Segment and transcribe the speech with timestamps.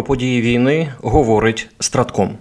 [0.00, 2.38] Про події війни говорить Стратком.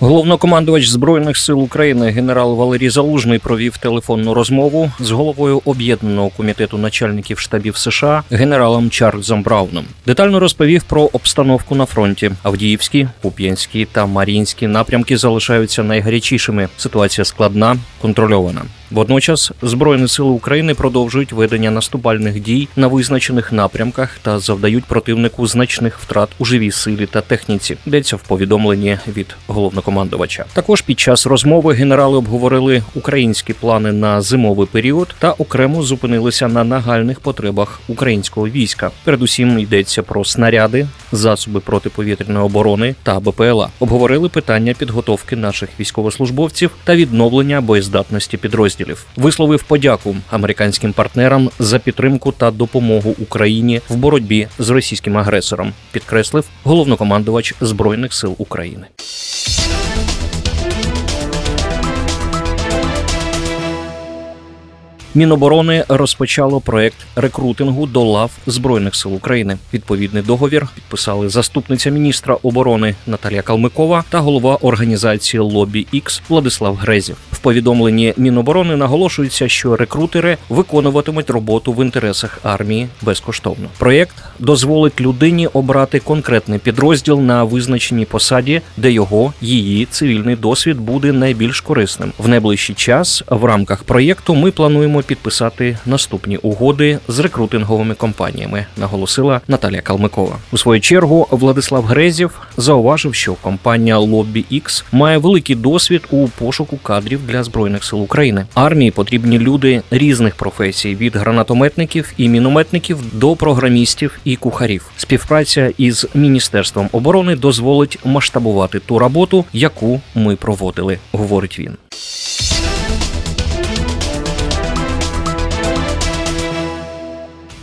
[0.00, 7.38] Головнокомандувач збройних сил України генерал Валерій Залужний провів телефонну розмову з головою об'єднаного комітету начальників
[7.38, 9.84] штабів США генералом Чарльзом Брауном.
[10.06, 12.30] Детально розповів про обстановку на фронті.
[12.42, 16.68] Авдіївські, Куп'янські та Мар'їнські напрямки залишаються найгарячішими.
[16.76, 18.62] Ситуація складна, контрольована.
[18.90, 25.98] Водночас збройні сили України продовжують ведення наступальних дій на визначених напрямках та завдають противнику значних
[25.98, 27.76] втрат у живій силі та техніці.
[27.86, 30.44] Йдеться в повідомленні від головнокомандувача.
[30.52, 36.64] Також під час розмови генерали обговорили українські плани на зимовий період та окремо зупинилися на
[36.64, 38.90] нагальних потребах українського війська.
[39.04, 43.68] Передусім йдеться про снаряди, засоби протиповітряної оборони та БПЛА.
[43.80, 49.06] Обговорили питання підготовки наших військовослужбовців та відновлення боєздатності підрозділів підрозділів.
[49.16, 55.72] Висловив подяку американським партнерам за підтримку та допомогу Україні в боротьбі з російським агресором.
[55.92, 58.86] Підкреслив головнокомандувач збройних сил України.
[65.14, 69.58] Міноборони розпочало проект рекрутингу до лав збройних сил України.
[69.74, 77.16] Відповідний договір підписали заступниця міністра оборони Наталія Калмикова та голова організації Лобі Ікс Владислав Грезів.
[77.42, 83.68] Повідомленні Міноборони наголошується, що рекрутери виконуватимуть роботу в інтересах армії безкоштовно.
[83.78, 91.12] Проєкт дозволить людині обрати конкретний підрозділ на визначеній посаді, де його її цивільний досвід буде
[91.12, 92.12] найбільш корисним.
[92.18, 99.40] В найближчий час в рамках проєкту ми плануємо підписати наступні угоди з рекрутинговими компаніями, наголосила
[99.48, 100.36] Наталія Калмикова.
[100.52, 106.76] У свою чергу Владислав Грезів зауважив, що компанія Lobby X має великий досвід у пошуку
[106.76, 108.46] кадрів для збройних сил України.
[108.54, 114.90] Армії потрібні люди різних професій від гранатометників і мінометників до програмістів і кухарів.
[114.96, 121.76] Співпраця із міністерством оборони дозволить масштабувати ту роботу, яку ми проводили, говорить він.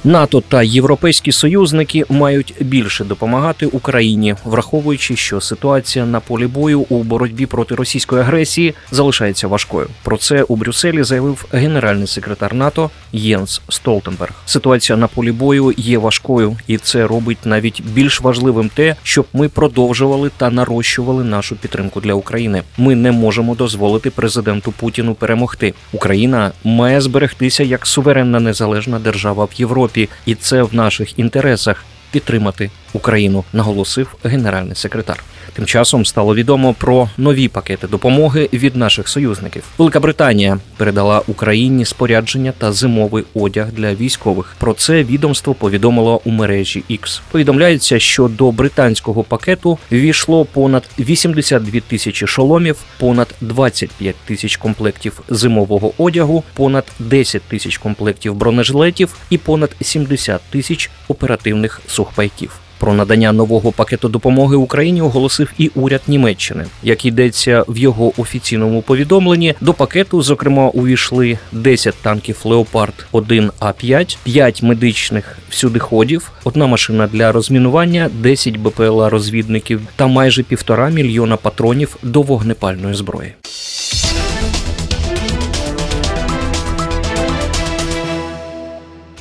[0.07, 7.03] НАТО та європейські союзники мають більше допомагати Україні, враховуючи, що ситуація на полі бою у
[7.03, 9.88] боротьбі проти російської агресії залишається важкою.
[10.03, 14.34] Про це у Брюсселі заявив генеральний секретар НАТО Єнс Столтенберг.
[14.46, 19.50] Ситуація на полі бою є важкою, і це робить навіть більш важливим те, щоб ми
[19.50, 22.63] продовжували та нарощували нашу підтримку для України.
[22.78, 25.73] Ми не можемо дозволити президенту Путіну перемогти.
[25.94, 29.97] Україна має зберегтися як суверенна незалежна держава в Європі.
[29.97, 35.23] Європі, і це в наших інтересах підтримати Україну, наголосив генеральний секретар.
[35.57, 39.63] Тим часом стало відомо про нові пакети допомоги від наших союзників.
[39.77, 44.55] Велика Британія передала Україні спорядження та зимовий одяг для військових.
[44.59, 47.21] Про це відомство повідомило у мережі X.
[47.31, 55.93] Повідомляється, що до британського пакету війшло понад 82 тисячі шоломів, понад 25 тисяч комплектів зимового
[55.97, 62.51] одягу, понад 10 тисяч комплектів бронежилетів і понад 70 тисяч оперативних сухпайків.
[62.79, 66.65] Про надання нового пакету допомоги Україні оголосив і уряд Німеччини.
[66.83, 73.71] Як йдеться в його офіційному повідомленні, до пакету зокрема увійшли 10 танків Леопард 1 А
[73.71, 81.37] 5 5 медичних всюдиходів, одна машина для розмінування, 10 БПЛА розвідників та майже півтора мільйона
[81.37, 83.33] патронів до вогнепальної зброї.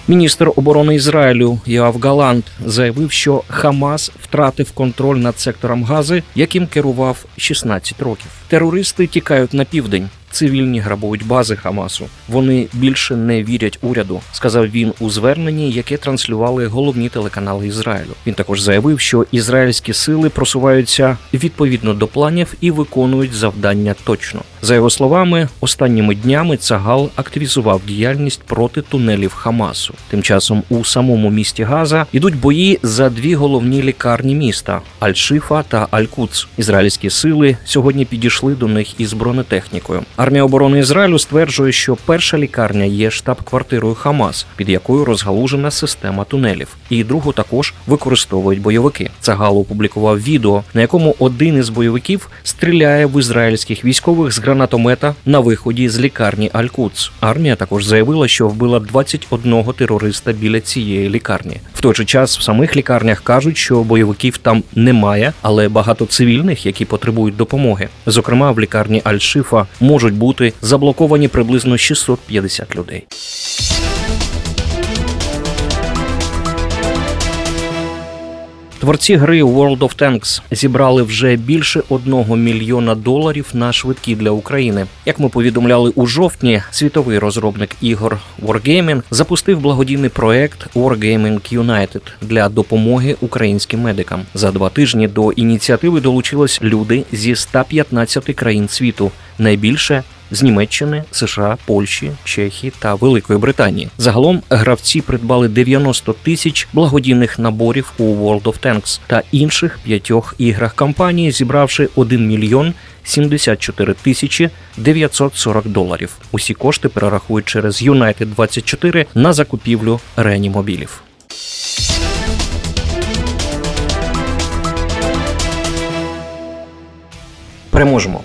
[0.09, 7.25] Міністр оборони Ізраїлю Йоав Галант заявив, що Хамас втратив контроль над сектором Гази, яким керував
[7.37, 8.31] 16 років.
[8.49, 12.07] Терористи тікають на південь цивільні грабують бази Хамасу.
[12.29, 18.11] Вони більше не вірять уряду, сказав він у зверненні, яке транслювали головні телеканали Ізраїлю.
[18.27, 24.43] Він також заявив, що ізраїльські сили просуваються відповідно до планів і виконують завдання точно.
[24.67, 29.95] За його словами, останніми днями Цагал активізував діяльність проти тунелів Хамасу.
[30.09, 35.89] Тим часом у самому місті Газа йдуть бої за дві головні лікарні міста Аль-Шифа та
[35.91, 36.47] Аль-Куц.
[36.59, 40.03] Ізраїльські сили сьогодні підійшли до них із бронетехнікою.
[40.17, 46.77] Армія оборони Ізраїлю стверджує, що перша лікарня є штаб-квартирою Хамас, під якою розгалужена система тунелів,
[46.91, 49.11] і другу також використовують бойовики.
[49.21, 55.41] Цагал опублікував відео, на якому один із бойовиків стріляє в ізраїльських військових з гранатомета на
[55.41, 57.11] виході з лікарні Аль-Куц.
[57.21, 61.61] Армія також заявила, що вбила 21 терориста біля цієї лікарні.
[61.75, 66.67] В той же час в самих лікарнях кажуть, що бойовиків там немає, але багато цивільних,
[66.67, 67.89] які потребують допомоги.
[68.07, 73.07] Зокрема, в лікарні Аль-Шифа можуть бути заблоковані приблизно 650 людей.
[78.79, 84.87] Творці гри World of Tanks зібрали вже більше одного мільйона доларів на швидкі для України.
[85.07, 92.49] Як ми повідомляли у жовтні, світовий розробник ігор Wargaming запустив благодійний проект Wargaming United для
[92.49, 94.23] допомоги українським медикам.
[94.35, 99.11] За два тижні до ініціативи долучились люди зі 115 країн світу.
[99.39, 103.89] Найбільше з Німеччини, США, Польщі, Чехії та Великої Британії.
[103.99, 110.75] Загалом гравці придбали 90 тисяч благодійних наборів у World of Tanks та інших п'ятьох іграх
[110.75, 112.75] кампанії, зібравши 1 мільйон
[113.05, 116.17] 74 тисячі 940 доларів.
[116.33, 121.03] Усі кошти перерахують через United 24 на закупівлю реанімобілів.
[127.71, 128.25] Переможемо.